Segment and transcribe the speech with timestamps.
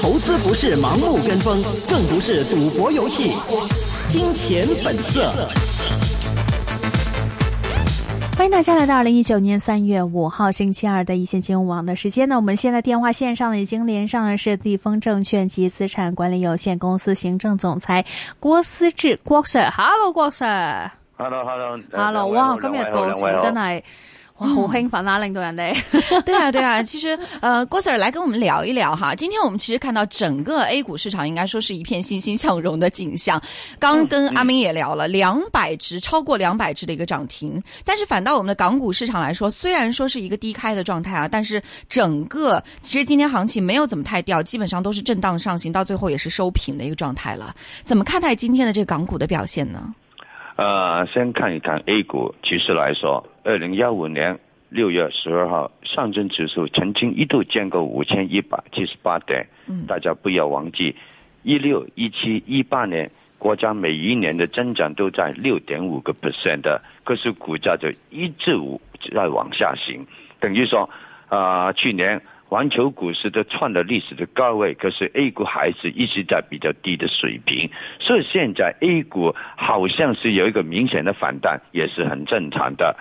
[0.00, 3.32] 投资不是盲目跟风，更不是赌博游戏。
[4.08, 5.30] 金钱本色。
[8.34, 12.34] 欢迎大家来到二零一九年三月五号星期二的一线金融网的时间呢。
[12.36, 18.02] 我们现在电话线上呢已经连上的是地丰证券及资产管理有限公司行政总裁
[18.40, 19.70] 郭思志郭 Sir。
[19.70, 20.90] Hello，郭 Sir。
[21.18, 22.28] Hello，Hello，Hello。
[22.28, 23.82] 哇，今日到时真係。
[24.38, 25.18] 哇，好兴奋啊！
[25.18, 25.74] 令到人哋，
[26.26, 26.82] 对啊，对啊。
[26.82, 29.14] 其实，呃，郭 Sir 来跟我们聊一聊哈。
[29.14, 33.40] 今天我们其实看到整个 A 股市场应该说是一片欣欣向荣的景象。
[33.78, 37.62] 刚跟阿明也聊了两百只，超过两百只的一个涨停。
[37.82, 47.56] 但是反倒我们的港股市场来说，虽然说是一个低开的状态啊，但是整个其实今天行情没有怎么太掉，基本上都是震荡上行，到最后也是收平的一个状态了。
[47.84, 49.94] 怎么看待今天的这个港股的表现呢？
[50.56, 54.38] 呃，先看一看 A 股，其实来说，二零幺五年
[54.70, 59.46] 六月十二号，上证指数曾经一度见过五千一百七十八点。
[59.68, 60.96] 嗯，大家不要忘记，
[61.42, 68.52] 一六、一七、一八年，国家每一年的增长都在六点五个 percent 的，可是股价就一直
[69.14, 70.06] 在往下行，
[70.40, 70.88] 等于说，
[71.28, 72.22] 啊，去年。
[72.56, 77.68] 环球股市都创了历史的高位，可是 A 股还是一直在比较低的水平，
[78.00, 82.96] 所以现在 A 股好像是有一个明显的反弹，也是很正常的。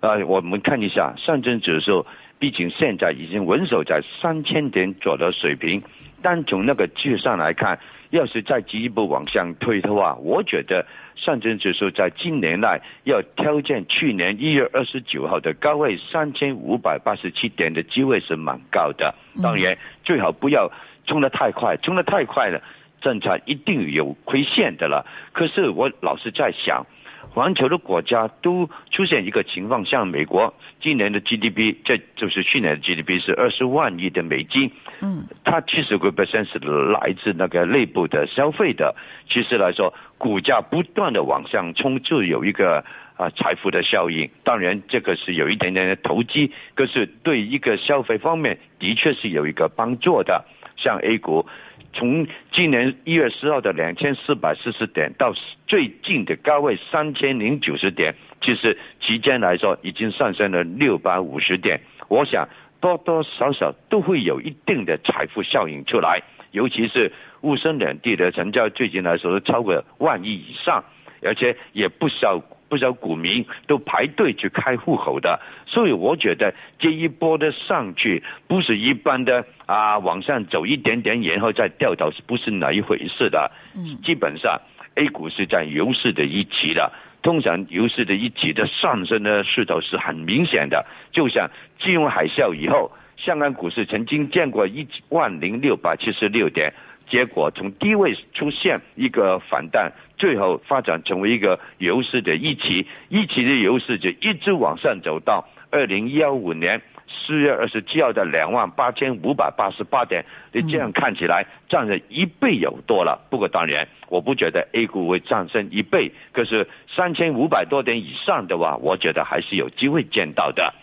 [0.00, 2.04] 呃，我们看一下上证指数，
[2.38, 5.82] 毕竟现在已经稳守在三千点左右的水平，
[6.20, 10.86] 单从那个技术上来看，要是再进一步往上推的话，我觉得。
[11.16, 19.12] 上证指数在今年内要挑战去年一月二十九号的高位三千五百八十七点的机会是蛮高的。
[19.42, 20.70] 当然，最好不要
[21.06, 22.62] 冲得太快，冲得太快了，
[23.00, 25.04] 政策一定有亏线的了。
[25.32, 26.86] 可是我老是在想。
[27.30, 38.96] 环球的国家都出现一个情况，像美国今年的 GDP，这就是去年的 GDP 是二十万亿的美金，嗯，它七十个 percent 是来自那个内部的消费的。
[39.28, 42.84] 其实来说，股价不断的往上冲，就有一个
[43.16, 44.30] 啊财富的效应。
[44.42, 50.44] 当然，这个是有一点点的投机，可是对一个消费方面的确是有一个帮助的。
[50.76, 51.46] 像 A 股。
[51.92, 55.34] 从今年一月十号的两千四百四十点到
[55.66, 61.80] 最近的高位三千零九十点，其实期间来说已经上升了六百五十点。
[62.08, 62.48] 我想
[62.80, 66.22] 多多少少都会有一定的财富效应出来，
[66.52, 70.84] 尤其是沪深两地的成交最近来说都超过万亿以上，
[71.22, 72.42] 而且也不少。
[72.68, 83.50] 不少股民都排队去开户口的，所以我觉得这一波的上去不是一般的啊，往上走一点点，然后再掉头，是不是那一回事的？
[83.74, 84.60] 嗯，基本上
[84.96, 86.92] A 股是在牛市的一期的，
[87.22, 96.74] 通常牛市的一级的上升的势头是很明显的，就像金融海啸以后，香港股市曾经见过一万零六百七十六点。
[97.10, 110.24] 结果从低位出现一个反弹，最后发展成为一个牛市的一期，一期的牛市就一直往上走到二零幺五年四月二十七号的两万八千五百八十八点。
[110.52, 113.26] 你这样看起来涨了一倍有多了。
[113.30, 120.74] 不过当然，我不觉得 A 股会上升一倍，可是三千五百多点以上的话，我觉得还是有机会见到的。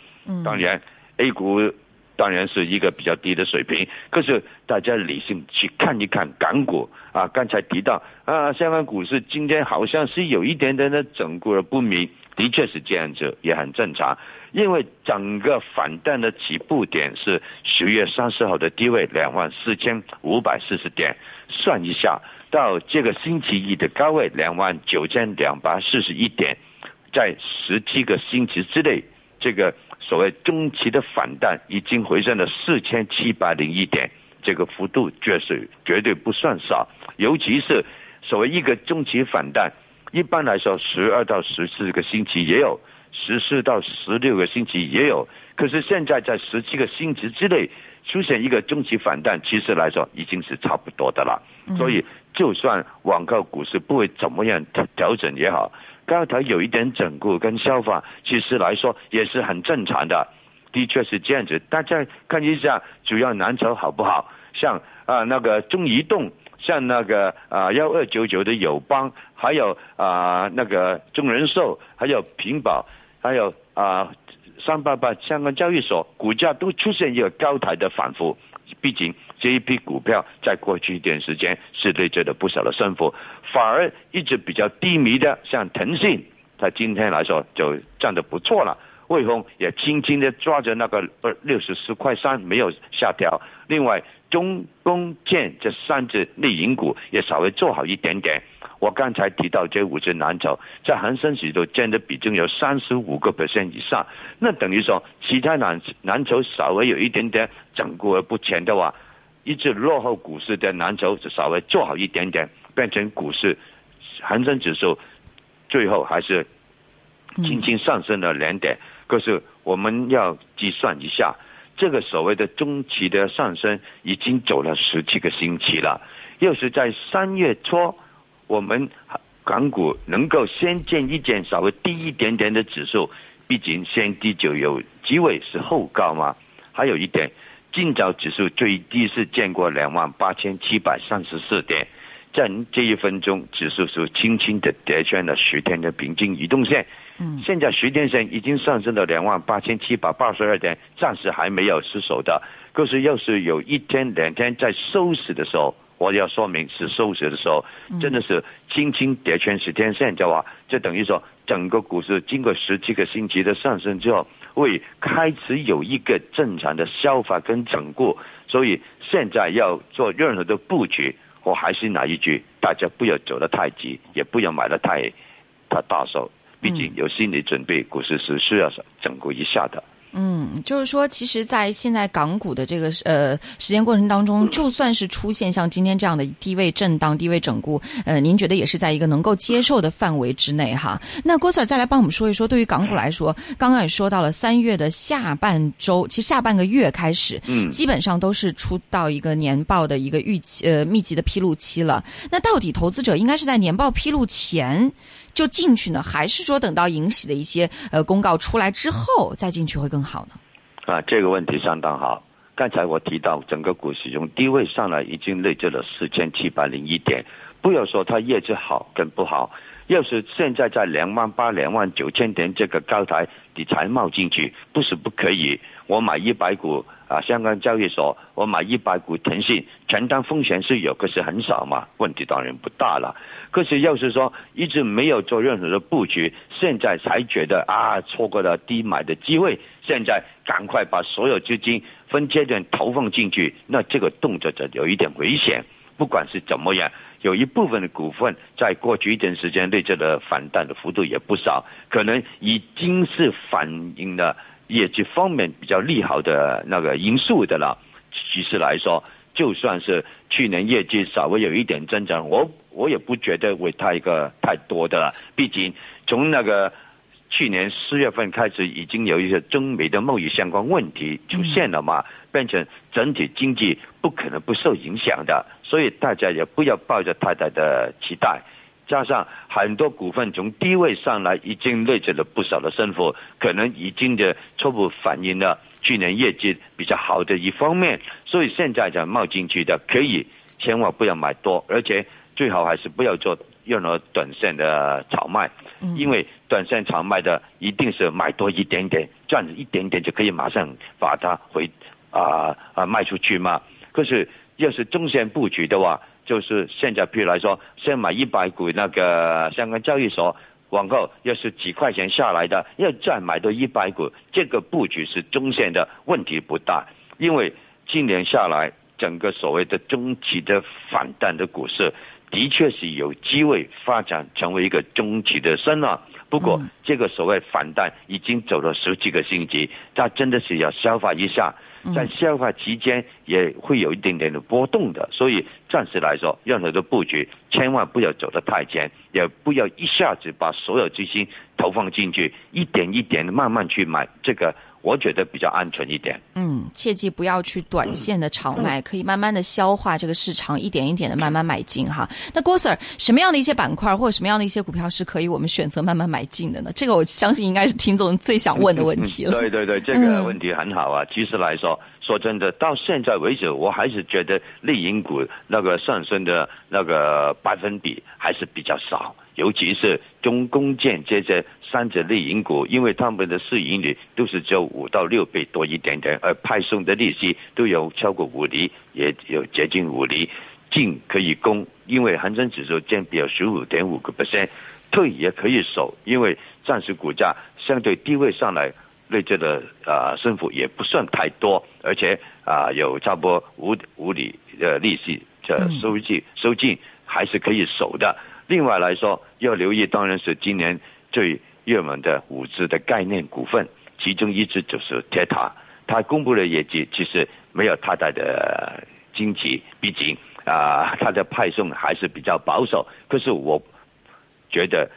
[0.44, 0.82] 当然
[1.18, 1.72] ，A 股。
[2.18, 14.18] 当然是一个比较低的水平，可是大家理性去看一看港股啊，刚才提到啊，香港股市今天好像是有一点点的整固而不明，的确是这样子，也很正常，
[14.52, 21.18] 因为整个反弹的起步点是十月三十号的低位两万四千五百四十点，
[21.50, 26.58] 算一下到这个星期一的高位两万九千两百四十一点，
[27.12, 29.04] 在十七个星期之内，
[29.40, 29.74] 这个。
[30.00, 34.12] 所谓中期的反弹已经回升了四千七百零一点，
[34.44, 36.88] 这个幅度绝是绝对不算少。
[37.18, 37.84] 尤其是
[38.22, 39.72] 所谓一个中期反弹，
[40.12, 42.80] 一般来说十二到十四个星期也有，
[43.12, 45.28] 十四到十六个星期也有。
[45.56, 47.70] 可是现在在十七个星期之内
[48.04, 51.42] 出现一个中期反弹，其实来说已经是差不多的了。
[51.78, 54.64] 所以，就算网购股市不会怎么样
[54.96, 55.72] 调整也好。
[56.06, 60.28] 刚才有一点整固跟消化，其实来说也是很正常的，
[60.72, 61.60] 的确是这样子。
[61.70, 64.30] 大家看一下主要蓝筹好不好？
[64.54, 72.86] 像啊那个中移动，像那个啊幺二九九的友邦，还有啊那个中人寿，还有平保，
[73.22, 74.14] 还有啊
[74.60, 78.38] 三八八香港交易所，股价都出现一个高台的反复。
[78.80, 83.14] 毕竟这一批股票在过去一段时间是累积了不少的升幅，
[83.54, 86.26] 反而一直比较低迷的，像腾讯，
[86.58, 88.78] 在今天来说就涨得不错了。
[89.08, 93.40] 汇丰也轻轻的抓着那个二六十四块三没有下调。
[93.68, 94.02] 另外，
[94.32, 98.42] 中工建这三只内银股也稍微做好一点点。
[98.80, 104.08] 我刚才提到这五只蓝筹，在恒生指数占的比重有三十五个 percent 以上，
[104.40, 108.96] 那等于说其他蓝蓝筹稍微有一点点整固而不前的话，
[109.46, 113.58] 一只落后股市的蓝筹稍微做好一点点，变成股市
[114.22, 114.98] 恒生指数
[115.70, 116.48] 最后还是
[117.36, 118.80] 轻轻上升了两点。
[119.06, 121.36] 可是我们要计算一下，
[121.78, 126.02] 这个所谓的中期的上升已经走了十几个星期了，
[126.40, 127.96] 又是在三月初。
[128.48, 128.90] 我们
[129.44, 133.12] 港股能够先见一见稍微低一点点的指数，
[133.48, 136.36] 毕竟先低就有机会是后高嘛。
[136.72, 137.32] 还有一点，
[137.76, 141.86] 今早指数最低是见过两万八千七百三十四点，
[142.34, 146.88] 在这一分钟指数是轻轻的跌穿了十天的平均移动线。
[147.20, 152.42] 嗯，现在十天线已经上升到两万八千七百八十二点，暂时还没有失守的。
[152.72, 155.76] 可是要是有一天两天在收市的时候。
[155.98, 157.64] 我要说明是收市的时候，
[158.02, 168.18] 真的是轻轻跌穿十天线，的话，就等于说整个股市经过十七个星期的上升之后，会开始有一个正常的消化跟整固。
[168.48, 175.12] 所以现在要做任何的布局，我还是那一句，大家不要走得太急，也不要买得太
[175.70, 178.72] 太大手，毕竟有心理准备，股市是需要
[179.02, 179.84] 整固一下的。
[179.84, 179.95] 嗯，
[180.64, 191.02] 就是说，其实，在现在港股的这个呃时间过程当中，就算是出现像今天这样的低位震荡、低位整固，呃，您觉得也是在一个能够接受的范围之内哈？
[191.24, 202.04] 那郭 Sir 再来帮我们说一说，对于港股来说，刚刚也说到了三月的下半周，其实下半个月开始，嗯，基本上都是出到一个年报的一个预期呃密集的披露期了。
[202.32, 204.92] 那到底投资者应该是在年报披露前？
[205.36, 210.40] 就进去呢，还是说等到引喜的一些呃公告出来之后再进去会更好呢？
[210.92, 212.24] 啊，这个问题相当好。
[212.56, 217.26] 刚才我提到整个股市从低位上来已经累积了四千七百零一点，
[217.62, 219.52] 不要说它业绩好跟不好，
[219.88, 225.60] 要是现在在两万八、两万九千点这个高台你才冒进去，不是不可以。
[225.86, 226.86] 我买一百股。
[227.08, 233.16] 啊，香港交易所，我买一百股腾讯，承担风险是有，可是很少嘛，问题当然不大了。
[233.52, 245.64] 可是要是说一直没有做任何的布局，现在才觉得啊，错过了低买的机会，现在赶快把所有资金分阶段投放进去，那这个动作就有一点危险。
[245.98, 246.92] 不管是怎么样，
[247.22, 254.36] 有一部分的股份在过去一段时间内这个反弹的幅度也不少，可能已经是反映了。
[254.68, 257.78] 业绩方面比较利好的那个因素的了，
[258.12, 259.04] 其实来说，
[259.34, 265.14] 就算是去年业绩稍微有一点增长，我我也不觉得会太一个太多的了。
[265.36, 265.74] 毕竟
[266.08, 266.74] 从那个
[267.30, 278.42] 去年四月份开始，已经有一些中美的贸易相关问题出现了嘛，变成整体经济不可能不受影响的，所以大家也不要抱着太大的期待。
[278.88, 290.28] 加上很多股份从低位上来，已经累积了不少的升幅，可能已经的初步反映了去年业绩比较好的一方面，所以现在就冒进去的可以，
[290.60, 292.06] 千万不要买多，而且
[292.36, 295.50] 最好还是不要做任何短线的炒卖，
[295.96, 301.70] 因为短线炒卖的一定是买多一点点，赚一点点就可以马上把它回
[302.12, 303.62] 啊啊卖出去嘛。
[303.92, 310.36] 可是要是中线布局的话，就是现在，譬如来说，先买一百股那个香港交易所，
[310.72, 316.88] 往后要是几块钱下来的，要再买多一百股，这个布局是中线的问题不大，
[317.20, 317.54] 因为
[317.88, 321.94] 今年下来，整个所谓的中期的反弹的股市，
[322.32, 326.02] 的确是有机会发展成为一个中期的升浪。
[326.40, 331.56] 不过，这个所谓反弹已经走了十几个星期，它真的是要消化一下。
[331.94, 341.28] 在消化期间也会有一点点的波动的，所以暂时来说，任何的布局千万不要走得太前，也不要一下子把所有资金
[341.58, 344.56] 投放进去，一点一点的慢慢去买这个。
[344.86, 346.22] 我觉得比较安全一点。
[346.36, 352.08] 嗯，切记不要去短线的炒卖，可以慢慢的消化这个市场，一点一点的慢慢买进哈。
[352.36, 356.72] 那郭 Sir，什么样的一些板块或者什么样的一些股票是可以我们选择慢慢买进的呢？
[356.76, 359.32] 这个我相信应该是听众最想问的问题了。
[359.32, 361.04] 对对对，这个问题很好啊。
[361.12, 369.16] 其实来说，说真的，到现在为止，我还是觉得内银股那个上升的那个百分比还是比较少。
[369.36, 380.30] 尤其是中工建这些三者类银股，因为他们的市盈率都是只有五到六倍多一点点，而派送的利息都有超过五厘，也有接近五厘，
[380.72, 384.50] 进可以攻，因为恒生指数占比有十五点五个 percent，
[384.92, 388.72] 退也可以守，因为暂时股价相对低位上来，
[389.10, 398.18] 内置的啊升幅也不算太多，而且啊有差不多五五厘的利息这收进收进还是可以守的。
[398.48, 400.80] 另外来说，要留意当然是今年
[401.12, 405.52] 最热门的五只的概念股份，其中一只就是铁塔，
[405.88, 412.88] 它公布的业绩其实没有太大的惊奇，毕竟啊 它的派送还是比较保守。
[413.08, 413.62] 可是我
[414.50, 414.90] 觉得。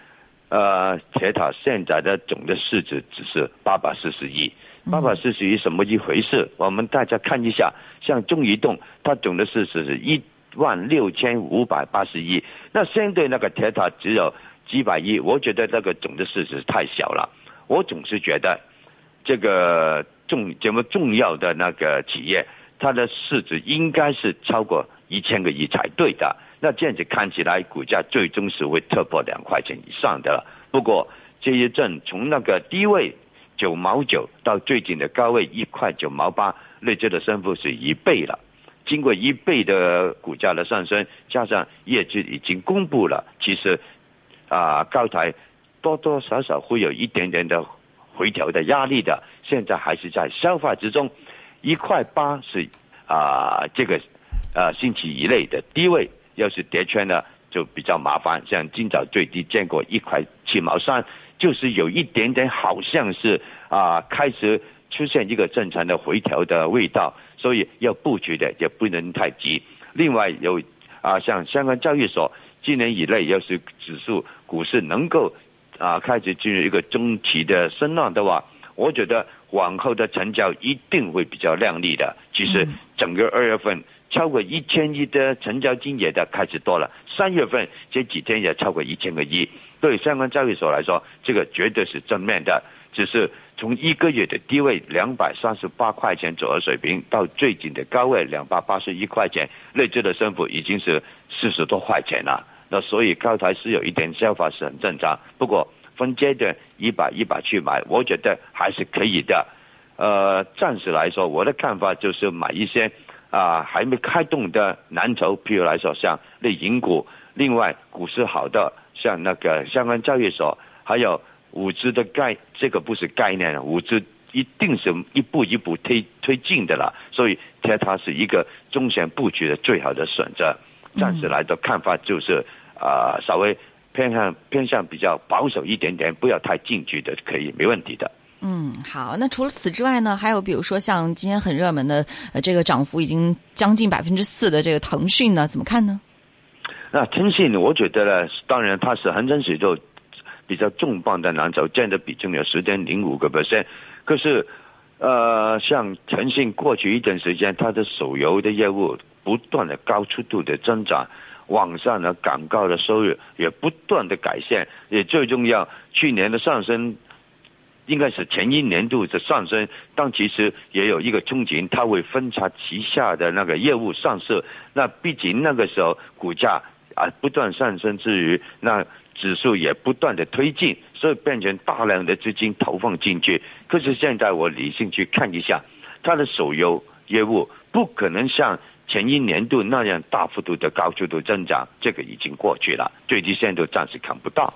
[0.51, 4.51] 呃，铁塔现在的总的市值只是八百四十亿，
[4.91, 6.49] 八百四十亿什么一回事？
[6.57, 10.23] 我们大家看一下，像中移动，它总的市值是一
[10.55, 14.35] 万六千五百八十亿，那相对那个铁塔只有
[14.67, 17.31] 几百亿，我觉得这个总的市值太小了。
[17.67, 18.61] 我总是觉得，
[19.25, 22.47] 这个重这么重要的那个企业，
[22.79, 26.37] 它的市值应该是超过一千个亿才对的。
[26.61, 30.47] 那这样子看起来，股价最终是会突破两块钱以上的了。
[30.71, 31.09] 不过
[31.41, 33.15] 这一阵从那个低位
[33.57, 38.41] 九毛九到最近的高位一块九毛八，累计的升幅是一倍了。
[38.89, 43.79] 经过一倍的股价的上升，加上业绩已经公布了，其实
[44.49, 45.35] 啊高台
[45.81, 47.65] 多多少少会有一点点的
[48.15, 49.23] 回调的压力的。
[49.45, 51.11] 现在还是在消化之中，
[51.61, 52.69] 一块八是
[53.07, 54.01] 啊这个
[54.55, 56.11] 啊星期一类的低位。
[56.35, 58.41] 要是跌穿呢，就比较麻烦。
[58.47, 61.05] 像今早最低见过一块七毛三，
[61.37, 69.63] 就是有一点点好像是啊开始出现一个正常的回调的味道，所以要布局的也不能太急。
[69.93, 70.61] 另外有
[71.03, 75.35] 啊，像香港交易所今年以内要是指数股市能够
[75.79, 82.17] 啊开始进入一个中期的升浪的话，我觉得往后的成交一定会比较靓丽的。
[82.33, 82.67] 其实
[82.97, 83.85] 整个二月份。
[84.11, 89.51] 超过一千亿的成交金额的开始多了，三月份这几天也超过一千个亿。
[89.83, 92.63] 对相关交易所来说，这个绝对是正面的。
[92.95, 102.47] 只是从一个月的低位两百三十八块钱左右水平，到最近的高位两百八十一块钱，累计的升幅已经是四十多块钱了。
[102.71, 105.19] 那所以高台是有一点消化是很正常。
[105.37, 109.47] 不过分阶段一把一把去买，我觉得还是可以的。
[109.97, 112.91] 呃，暂时来说，我的看法就是买一些。
[113.31, 121.21] 啊，还没开动的蓝筹，譬如来说像类银股，另外股市好的像那个相关交易所，还有
[121.53, 130.57] 五 G 的概，这个不是概念，五 G 一定是一步一步推推进的了，所以它它是一个中线布局的最好的选择。
[130.99, 132.45] 暂时来的看法就是
[132.79, 133.57] 啊，稍微
[133.93, 138.11] 偏向偏向比较保守一点点，不要太进取的，可以没问题的。
[138.41, 139.17] 嗯，好。
[139.19, 146.01] 那除了此之外呢，还有比如说像今天很热门的，呃，这个涨幅已经将近百分之四的这个腾讯呢，怎么看呢？
[146.91, 149.77] 那腾讯，我觉得呢，当然它是恒生指数
[150.49, 153.67] 比较重磅的蓝筹，占的比重有十点零五个 percent。
[154.05, 154.49] 可是，
[154.99, 161.07] 呃，像腾讯过去一段时间，它的手游的业务不断的高速度的增长，
[161.47, 166.97] 网上的广告的收入也不断的改善，也最重要，去年的上升。
[167.87, 174.45] 应该是前一年度的上升，但其实也有一个憧憬，它会分拆旗下的那个业务上市。
[174.75, 176.61] 那毕竟那个时候股价
[176.95, 178.85] 啊不断上升之余，那
[179.21, 183.43] 指数也不断的推进，所以变成大量的资金投放进去。
[183.67, 185.63] 可是现在我理性去看一下，
[186.03, 194.55] 它的手游业务不可能像前一年度那样大幅度的高速度增长，这个已经过去了，最低限度暂时看不到。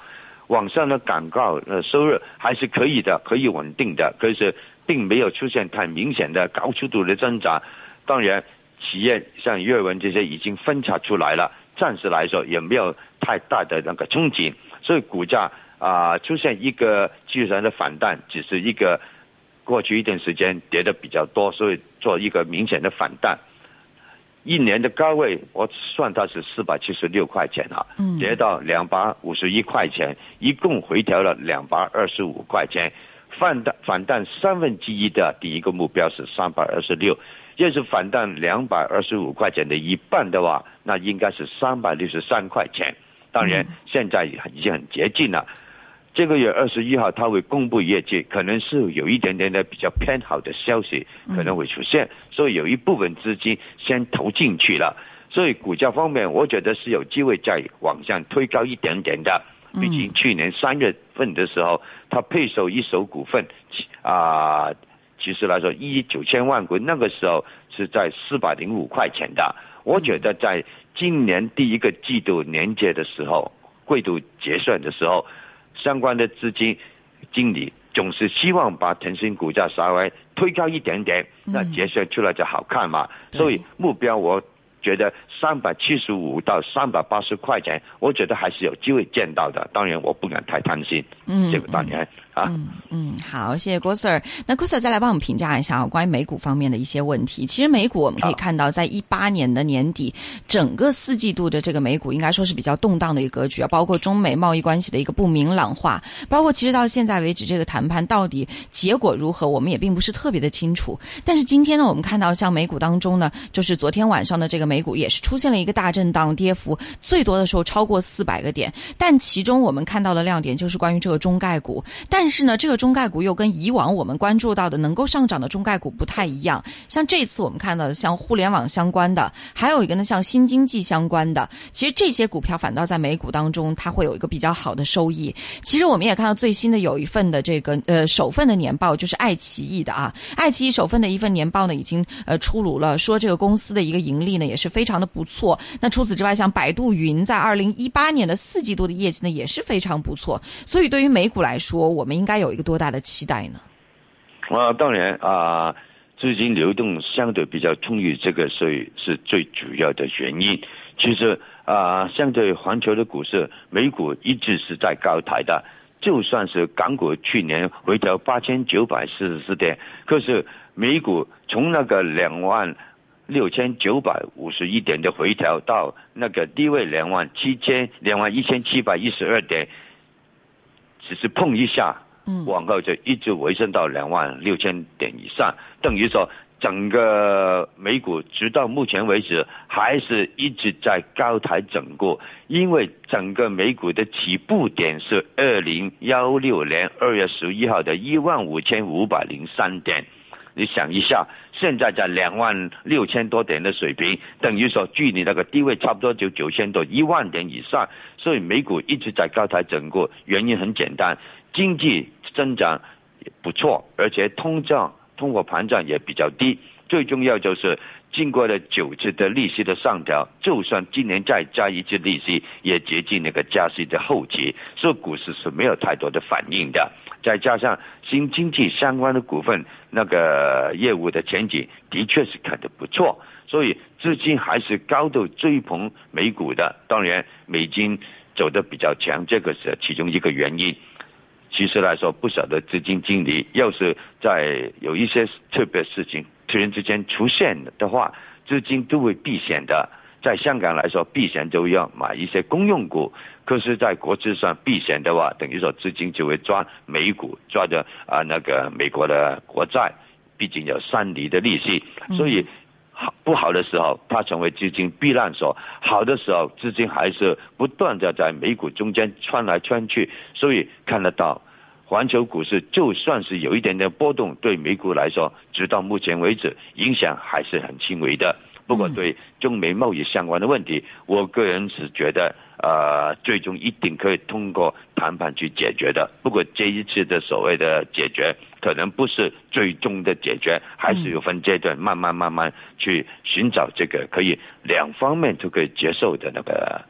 [0.48, 4.54] 网上的广告呃收入还是可以的，可以稳定的，可是
[4.86, 7.62] 并没有出现太明显的高速度的增长。
[8.06, 8.44] 当然，
[8.80, 19.00] 企业像阅文这些已经分拆出来了，暂时来说也没有太大的那个憧憬，所以股价啊出现一个技术上的反弹，只是一个
[19.64, 23.38] 过去一段时间跌的比较多，所以做一个明显的反弹。
[24.44, 27.86] 一年的高位，我算它是四百七十六块钱啊，
[28.18, 32.92] 跌到两百五十一块钱，一共回调了两百二十五块钱，
[33.38, 37.16] 反弹反弹三分之一的第一个目标是三百二十六，
[37.56, 42.94] 要是反弹两百二十五块钱的一半的话，那应该是三百六十三块钱。
[43.30, 45.46] 当然，现在已经很接近了。
[46.14, 54.94] 这个月二十一号他会公布业绩，可能是有一点点的比较偏好的消息可能会出现，所以有一部分资金先投进去了，
[55.30, 59.42] 所以股价方面我觉得是有机会再往上推高一点点的。
[59.80, 61.80] 毕竟去年三月份的时候，
[62.10, 63.46] 他配售一手股份，
[64.02, 64.70] 啊，
[65.22, 69.54] 其实来说一亿九千万股，那个时候是在四百零五块钱的。
[69.84, 70.64] 我觉得在
[70.94, 73.52] 今年第一个季度年结的时候，
[73.88, 75.24] 季度结算的时候。
[75.74, 76.76] 相关的资金
[77.32, 83.08] 经理总是希望把腾讯股价稍微推高一点点，那结算出来就好看嘛。
[83.30, 84.42] 所以目标我。
[84.82, 89.70] 觉得三百七十五到三百八十块钱，我觉得还是有机会见到的。
[89.72, 91.04] 当然，我不敢太贪心。
[91.26, 94.20] 嗯，这个当然嗯嗯，好，谢谢郭 Sir。
[94.46, 97.46] 那郭 Sir 再来帮我们评价一下啊关于美股方面的一些问题。
[97.46, 100.12] 其实美股我们可以看到，在一八年的年底，
[100.48, 110.98] 整个四季度的这个美股应该说是比较动荡的一个格局啊，包括中美贸易关系的一个不明朗化，包括其实到现在为止，这个谈判到底结果如何，我们也并不是特别的清楚。
[111.24, 114.62] 但是今天呢，我们看到像美股当中呢，就是昨天晚上的这个。
[114.72, 118.72] 美股也是出现了一个大震荡，跌幅最多的时候超过四百个点。
[118.96, 121.84] 但其中我们看到的亮点就是关于这个中概股。
[122.08, 126.64] 但但是呢，这个中概股又跟以往我们关注到的能够上涨的中概股不太一样。
[126.88, 135.34] 像这次我们看到的，像互联网相关的，还有一个呢，像新经济相关的，其实这些股票反倒在美股当中它会有一个比较好的收益。
[135.64, 144.56] 其实我们也看到最新的有一份的这个呃首份的年报，就是爱奇艺的啊，爱奇艺首份的一份年报呢已经呃出炉了，说这个公司的一个盈利呢也。
[144.62, 145.58] 是非常的不错。
[145.80, 150.40] 那除此之外，像百度云在二零一八年的四季度的业绩呢，也是非常不错。
[150.64, 153.60] 所以对于美股来说，我们应该有一个多大的期待呢？
[154.48, 155.74] 啊，当然啊，
[156.18, 160.60] 资金流动相对比较充裕，这个是是最主要的原因。
[160.98, 165.64] 其实啊，相对环球的股市，美股一直是在高台的。
[166.00, 172.76] 就算是港股去年回调八千九百四十四点，可是美股从那个两万。
[173.28, 179.68] 六千九百五十一点的回调到那个低位两万七千两万一千七百一十二点，
[181.08, 186.30] 只是碰一下，嗯，往后就一直回升到两万六千点以上，等于说
[186.60, 200.04] 整个美股直到目前为止还是一直在高台整固，因为整个美股的起步点是二零幺六年二月十一号的一万五千五百零三点。
[200.54, 207.88] 你想一下，现在在两万六千多点的水平，等于说距离那个低位差不多就九千多一万点以上，
[208.18, 210.10] 所以美股一直在高台整固。
[210.26, 211.16] 原因很简单，
[211.52, 212.82] 经济增长
[213.42, 216.58] 不错，而且通胀、通货膨胀也比较低。
[216.88, 217.78] 最重要就是
[218.12, 226.92] 经过了九次的利息的上调，就算今年再加一次利息，也接近那个加息的后期，所以股市是没有太多的反应的。
[227.22, 236.76] 再加上新经济相关的股份，那个业务的前景的确是看得不错，所以资金还是高度追捧美股的。
[236.88, 237.98] 当然，美金
[238.34, 240.76] 走的比较强，这个是其中一个原因。
[241.50, 248.12] 其实来说，不少的资金经理要是在有一些特别事情突然之间出现的话，
[248.46, 249.88] 资金都会避险的。
[250.22, 253.10] 在香港来说，避险就要买一些公用股。
[253.46, 259.94] 可是，在国际上避险的话，等于说资金就会抓美股，抓着啊那个美国的国债，
[260.36, 261.82] 毕竟有三厘的利息，
[262.18, 262.46] 所以
[262.92, 270.10] 好不好的时候，它成为资金避难所；好的时候，资金还是不断的在美股中间穿来穿去。
[270.34, 271.40] 所以看得到，
[271.92, 278.36] 环球股市就算是有一点点波动，对美股来说，直到目前为止，影响还是很轻微的。
[278.66, 282.34] 不过，对中美贸易相关的问题，我个人是觉得。
[282.62, 286.08] 呃，最终一定可以通过谈判去解决的。
[286.22, 296.82] 不过这一次的所谓的解决，可能不是最终的解决，还是有分阶段，慢慢慢慢去寻找这个可以两方面都可以接受的那个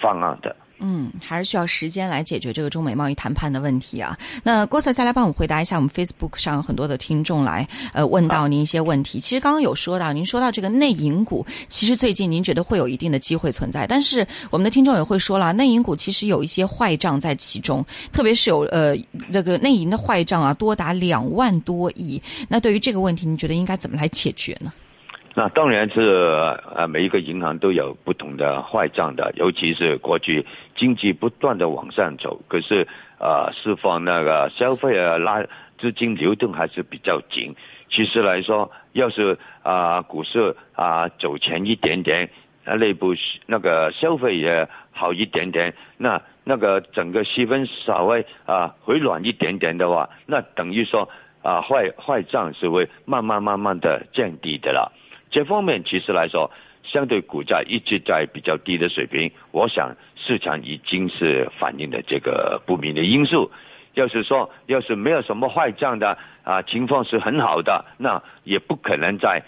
[0.00, 0.56] 方案的。
[0.80, 4.18] 嗯，还是需要时间来解决这个中美贸易谈判的问题啊。
[4.42, 9.20] 那郭 Sir 再来帮我们回答一下，我们 Facebook 上有很多的听众来呃问到您一些问题。
[9.20, 18.96] 其实刚刚有说到，您说到这个内银股，其实最近您觉得会有一定的机会存在，但是我们的听众也会说了，内银股其实有一些坏账在其中，特别是有呃
[19.32, 22.20] 这个内银的坏账啊，多达两万多亿。
[22.48, 24.72] 那对于这个问题，您觉得应该怎么来解决呢？
[25.40, 26.02] 那当然是
[26.76, 30.44] 呃，每一个银行都有不同的坏账的，尤其是过去
[30.76, 32.86] 经济不断的往上走，可是
[33.18, 35.42] 呃，释放那个消费啊，拉
[35.78, 37.56] 资金流动还是比较紧。
[37.88, 42.28] 其实来说，要是啊股市啊走前一点点，
[42.66, 43.14] 啊内部
[43.46, 51.08] 那个消费也好一点点，那那个整个气氛稍微啊回暖一点点的话，那等于说
[51.40, 54.92] 啊坏坏账是会慢慢慢慢的降低的了。
[55.30, 56.50] 这方面其实来说，
[56.82, 63.50] 相对股价一直在比较低的水平，我想市场已经是反映了这个不明的因素。
[63.94, 69.42] 要是说要是没有什么坏账的啊，情况是很好的，那也不可能在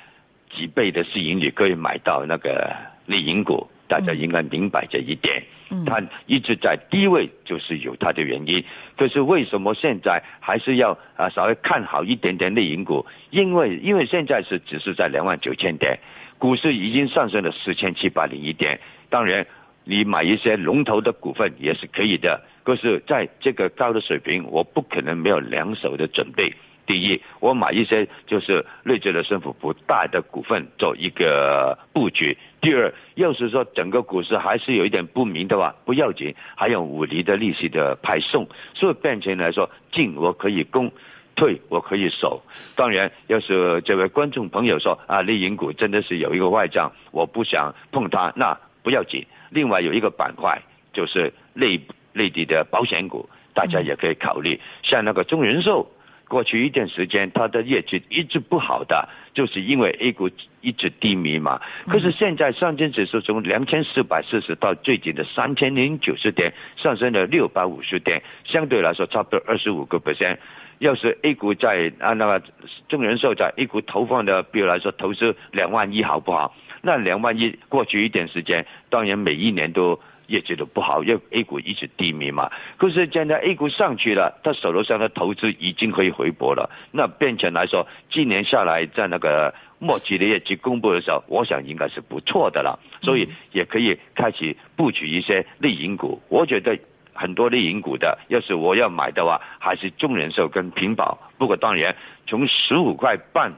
[0.51, 2.75] 几倍的市盈率可以买到那个
[3.07, 3.69] 利盈股。
[3.93, 5.43] 大家应该明白这一点。
[5.85, 8.65] 它一直在低位，就是有它的原因。
[8.97, 13.05] 可是为什么现在还是要啊稍微看好一点点内银股？
[13.29, 15.99] 因为因为现在是只是在两万九千点，
[16.39, 18.81] 股市已经上升了四千七百零一点。
[19.11, 19.47] 当然，
[19.85, 22.41] 你买一些龙头的股份也是可以的。
[22.63, 26.55] 可是在这个高的水平，我不可能没有两手的准备。
[26.93, 32.37] 第一，我买一些就是累积的升幅不大的股份做一个布局。
[32.61, 38.47] 第二，要是说整个股市还是有一点不明的话，不要紧，还有五厘的利息的派送。
[38.75, 40.93] 所以变成来说，进我可以攻，
[41.35, 42.43] 退我可以守。
[42.77, 49.25] 当然，要是这位观众朋友说啊，内银股真的是有一个外账，我不想碰它，那不要紧。
[49.49, 50.61] 另外有一个板块
[50.93, 51.81] 就是内
[52.13, 55.91] 内地的保险股，大家也可以考虑，像那个中人寿。
[56.33, 60.31] 过去一段时间，它的业绩一直不好的，就是因为 A 股
[60.63, 61.61] 一直低迷嘛。
[61.89, 70.39] 可是现在上证指数从两千四百四十到最近的三千零九十点，上升了六百五十点，相对来说差不多二十五个 percent。
[70.79, 72.43] 要是 A 股在啊那个
[72.89, 76.57] 中人寿在 A 股投放的，比如来说投资两万亿好不好？
[76.81, 80.01] 那两万亿过去一点时间，当然每一年都。
[80.33, 82.51] 业绩都不好，因为 A 股一直低迷嘛。
[82.79, 86.71] 可是现在 A 股上去了，他手头上的投资已经可以回拨了。
[86.91, 92.81] 那变成来说，今年下来在那个末期的业绩公布的时候，我想应该是不错的了。
[93.03, 96.23] 所以也可以开始布局一些内银股。
[96.31, 96.79] 我觉得
[97.13, 101.19] 很多内银股的，要是我要买的话，还是中人寿跟平保。
[101.37, 101.95] 不过当然，
[102.27, 103.53] 从十五块半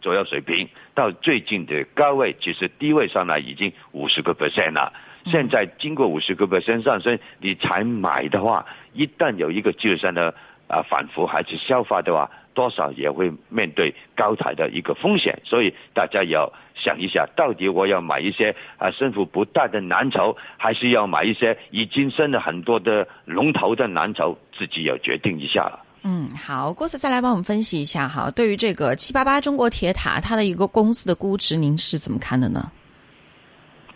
[0.00, 4.92] 左右水平到最近的高位，其实低位上来已经五十个 percent 了。
[5.26, 10.34] 现在经过五十个 percent 上升，你才买的话，一旦有一个技术上的
[10.68, 15.38] 啊反复还是消化的话，多少也会面对高台的一个风险。
[15.44, 25.85] 所以大家要想一下，到底我要买一些啊升幅不大的蓝筹，还是要买一些已经升了很多的龙头的蓝筹，自己要决定一下了。
[26.08, 32.70] 嗯，好，郭 Sir 再来帮我们分析一下哈，对于这个七八八中国铁塔，它的一个公司的估值，您是怎么看的呢？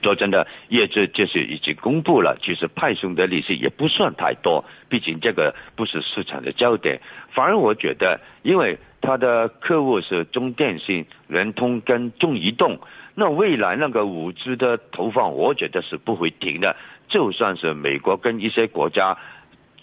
[0.03, 7.01] 说真的，业绩就是已经公布了，其实派送的利息也不算太多，毕竟这个不是市场的焦点。
[7.33, 12.77] 反而我觉得，因为它的客户是中电信、联通跟中移动，
[13.15, 16.75] 那未来那个五 G 的投放，我觉得是不会停的。
[17.09, 19.17] 就算是美国跟一些国家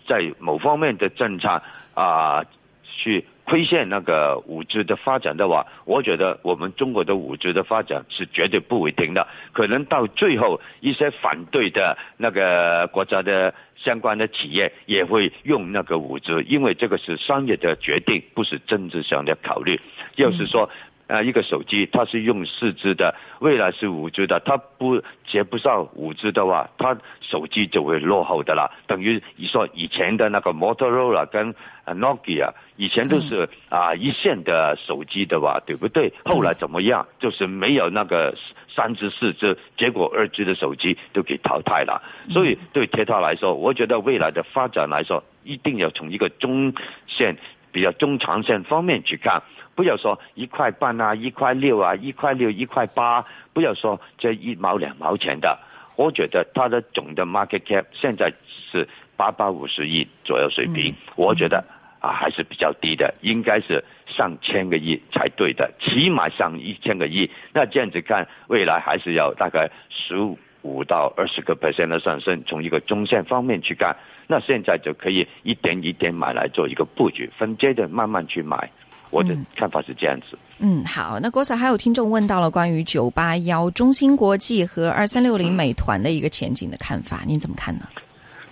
[0.05, 1.61] 在某方面的政策
[1.97, 2.45] 啊，
[2.83, 3.25] 去。
[3.49, 9.25] 亏欠那个五 G 的发展的话，我觉得我们中国的五 G 的发展是绝对不会停的。
[9.53, 19.79] 可能到最后，一些反对的那个国家的相关的企业也会用那个五 G，因为这个是商业的决定，不是政治上的考虑。
[20.17, 20.69] 要是说。
[21.07, 28.69] 啊，一个手机它是用四 G 的，未来是五 G 的，它不接不上五 G 的话，它手机就会落后的啦。
[28.87, 36.11] 等于你说以前的那个 Motorola 跟 Nokia，以前都是啊一线的手机的吧，对不对？
[36.25, 37.07] 后来怎么样？
[37.19, 38.35] 就是没有那个
[38.75, 42.03] 三 G 四 G，结果二 G 的手机都给淘汰了。
[42.29, 46.73] 所以对铁塔来说，我觉得未来的发展来说，一定要从一个中
[47.07, 47.37] 线、
[47.71, 49.41] 比较中长线方面去看。
[49.77, 55.59] 不要说一块半啊，一块六啊，一块六一块八，不要说这一毛两毛钱的。
[55.95, 58.33] 我觉得它的总的 market cap 现在
[58.71, 61.63] 是八百五十亿左右水平，我觉得
[61.99, 67.29] 啊还是比较低的，应该是上千个亿才对的，起码上一千个亿。
[67.53, 70.17] 那这样子看，未来还是要大概十
[70.63, 72.43] 五到二十个 percent 的上升。
[72.47, 78.71] 从一个中线方面去看，那现在就可以一点一点买来做一个布局，分阶段慢慢去买。
[79.09, 80.37] 我的看法是这样子。
[80.59, 87.87] 嗯，好，那郭 Sir 还有听众问到了关于九八幺中芯国际和二三六零美团的一个前景的看法，您怎么看呢？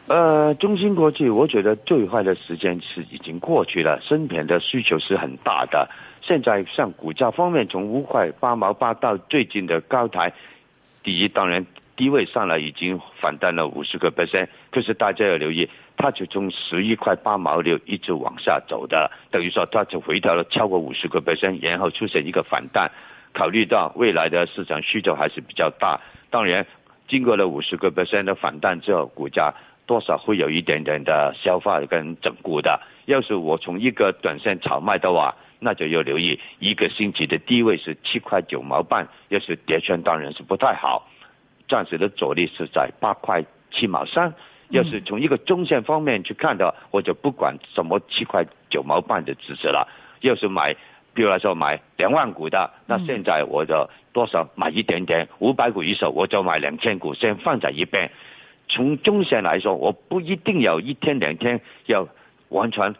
[0.08, 5.90] 呃，中芯国际，我觉得最坏的时间是已经过去了，生片的需求是很大的。
[6.22, 10.32] 现在像股价方面，从五块八毛八到最近的高台，
[11.04, 11.66] 第一当然
[11.96, 15.68] 低位上来已经反弹了五十个 percent，可是大家要留意。
[15.98, 22.92] 它就从十一块八毛六一直往下走的，等于说它就回调了超过五十个 percent，然后出现一个反弹。
[23.34, 26.66] 考虑到未来的市场需求还是比较大，当然
[27.08, 29.54] 经过了五十个 percent 的反弹之后，股价
[29.86, 32.82] 多少会有一点点的消化跟整固的。
[33.06, 41.10] 要是我从一个短线炒卖的话，那就要留意一个星期的低位是七块九毛半，要是跌穿当然是不太好。
[41.68, 44.34] 暂时的阻力是在八块七毛三。
[44.70, 49.88] 要是从一个中线方面去看的，我就不管什么七块九毛半的支持了。
[50.22, 50.76] 要是买，
[51.14, 58.12] 比如来说买两万股的，那现在我就多少买一点点，五百股一手，我就买两千股，先放在一边。
[58.68, 62.08] 从中线来说，我不一定要一天两天要
[62.50, 62.96] 完全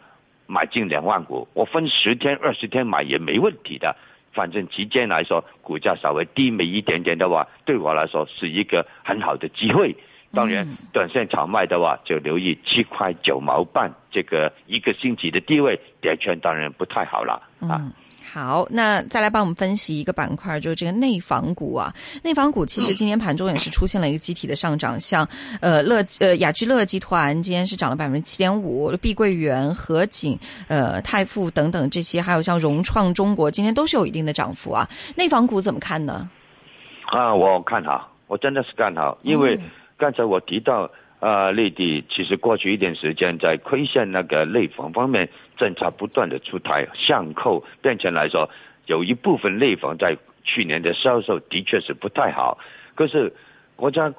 [0.46, 3.96] 买进两万股，我分十天、二十天买也没问题的。
[4.32, 9.96] 反正期间来说，股价稍微低迷一点点的话，对我来说是一个很好的机会。
[10.36, 17.90] 当然，短线炒卖的话，就留意七块九毛半这个一个星期的低位，跌圈当然不太好了啊。
[18.28, 21.94] 好，那再来帮我们分析一个板块，就是这个内房股啊。
[22.24, 25.26] 内房股其实今天盘中也是出现了一个集体的上涨，像
[25.60, 34.86] 呃乐呃雅居乐集团今天是涨了百分之七点五，碧桂园、和景、呃泰富等等这些，还有像融创中国今天都是有一定的涨幅啊。
[35.16, 36.28] 内房股怎么看呢？
[37.06, 39.58] 啊，我看好，我真的是看好，因为
[39.96, 40.90] 刚才我提到。
[41.18, 48.50] 啊，内地其实过去一段时间在亏欠那个内房方面，政策不断的出台限购，变成来说，
[48.84, 52.58] 有一部分内房在去年的销售的确是不太好。
[52.94, 53.32] 可是
[53.76, 54.12] 国家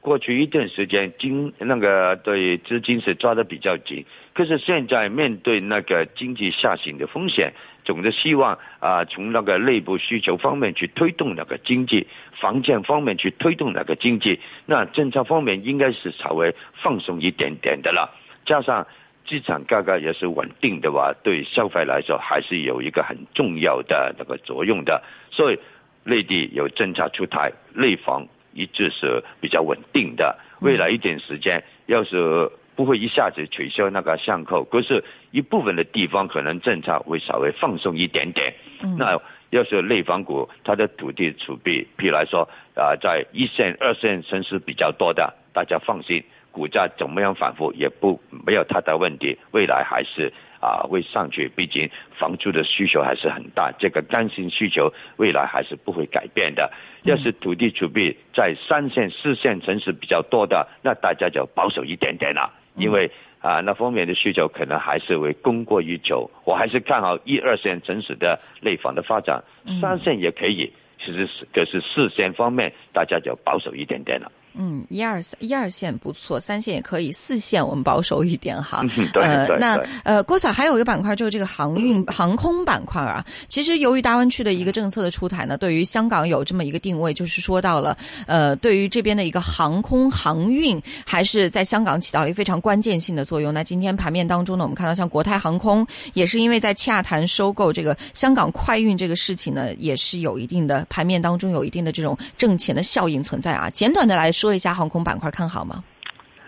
[0.00, 7.52] 过去一段时间经那个对资金是抓的比较紧，可是现在面对那个经济下行的风险。
[7.88, 12.06] 总的希望啊，从那个内部需求方面去推动那个经济，
[12.38, 14.40] 房建方面去推动那个经济。
[14.66, 18.14] 那政策方面应该是稍微放松一点点的了。
[18.44, 18.86] 加上
[19.26, 25.02] 资产价格也是稳定的话，对消费来说还是有一个很重要的那个作用的。
[25.30, 25.58] 所以
[26.04, 30.38] 内地有政策出台，内房一直是比较稳定的。
[30.60, 32.50] 未来一点时间，要是。
[32.78, 38.54] 不会一下子取消那个限购，可是一部分的地方可能政策会稍微放松一点点。
[38.96, 51.48] 那要是内房股，它的土地储备，譬如来说啊，在一线、二线城市比较多的，大家放心，股价怎么样反复也不没有太大问题，未来还是啊会上去。
[51.48, 56.70] 毕竟房租的需求还是很大，这个刚性需求未来还是不会改变的。
[57.02, 62.54] 要是土地储备在三线、四线城市比较多的，那大家就保守一点点了。
[62.78, 63.10] 因为
[63.40, 69.42] 啊，那方面的需求可能还是会供过于求，我还是看好一二线城市的内房的发展，
[69.80, 74.32] 三线也可以，其实是可是四线方面大家就保守一点点了。
[74.60, 78.84] 嗯，一二三一二线不错，三线也可以，四线我们保守一点哈。
[79.14, 83.24] 呃，那呃，郭嫂还有一个板块就是这个航运航空板块啊。
[83.46, 93.54] 其实由于大湾区的一个政策的出台呢，对于香港有这么一个定位，就是说到了呃，对于这边的一个航空航运，还是在香港起到了一个非常关键性的作用。
[93.54, 103.70] 那今天盘面当中呢，我们看到像国泰航空也是因为在洽谈收购这个香港快运这个事情呢，也是有一定的盘面当中有一定的这种挣钱的效应存在啊。
[103.70, 104.47] 简短的来说。
[104.48, 105.84] 说一下航空板块看好吗？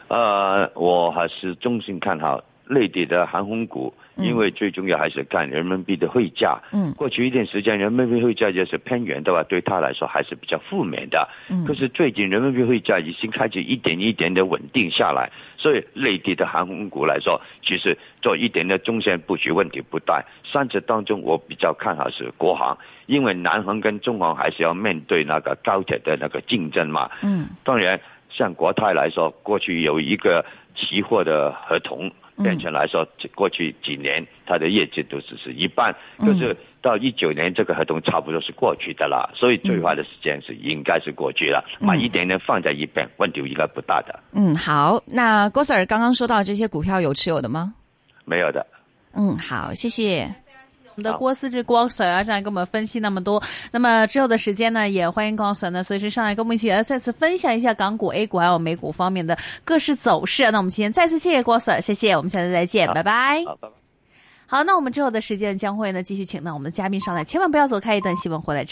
[0.09, 6.61] 呃，我还是衷心看好内地的航空股，因为最重要还是看人民币的汇价。
[6.73, 11.29] 嗯，过去一段时间人民币汇价就是偏远的话，对他来说还是比较负面的。
[11.49, 20.25] 嗯，可是最近人民币汇价已经开始一点一点的稳定下来，所以内地的航空股来说，其实做一点的中线布局问题不大。
[20.45, 22.77] 三者当中，我比较看好是国航。
[23.07, 27.11] 因为南航跟中航还是要面对那个高铁的那个竞争嘛。
[27.23, 27.49] 嗯。
[27.65, 30.45] 当然，像国泰来说，过去有一个
[30.77, 32.09] 期货的合同，
[32.43, 35.95] 变成来说，过去几年它的业绩都只是一半。
[36.19, 41.65] 可是到一九年，这个合同差不多是过去的了，所以最坏的时间是应该是过去了。
[41.87, 44.19] 把一点点放在一边，问题应该不大的。
[44.33, 45.03] 嗯，好。
[45.07, 47.75] 那郭 Sir 刚刚说到这些股票有持有的吗？
[48.25, 48.67] 没有的。
[49.13, 50.33] 嗯，好，谢谢。
[50.95, 53.43] 我们的郭思志郭 Sir 啊，上来跟我们分析那么多。
[53.71, 60.51] 那么之后的时间呢，也欢迎郭 Sir 呢随时上来跟我们一起来再次分享一下港股、A 股还有美股方面的各式走势。
[60.51, 63.45] 那我们今天再次谢谢郭 Sir，谢谢，我们下次再见，拜拜。
[63.47, 63.75] 好，拜拜。
[64.47, 68.69] 好，那我们之后的时间将会呢继续请到我们的嘉宾上来，千万不要走开，一段新闻回来之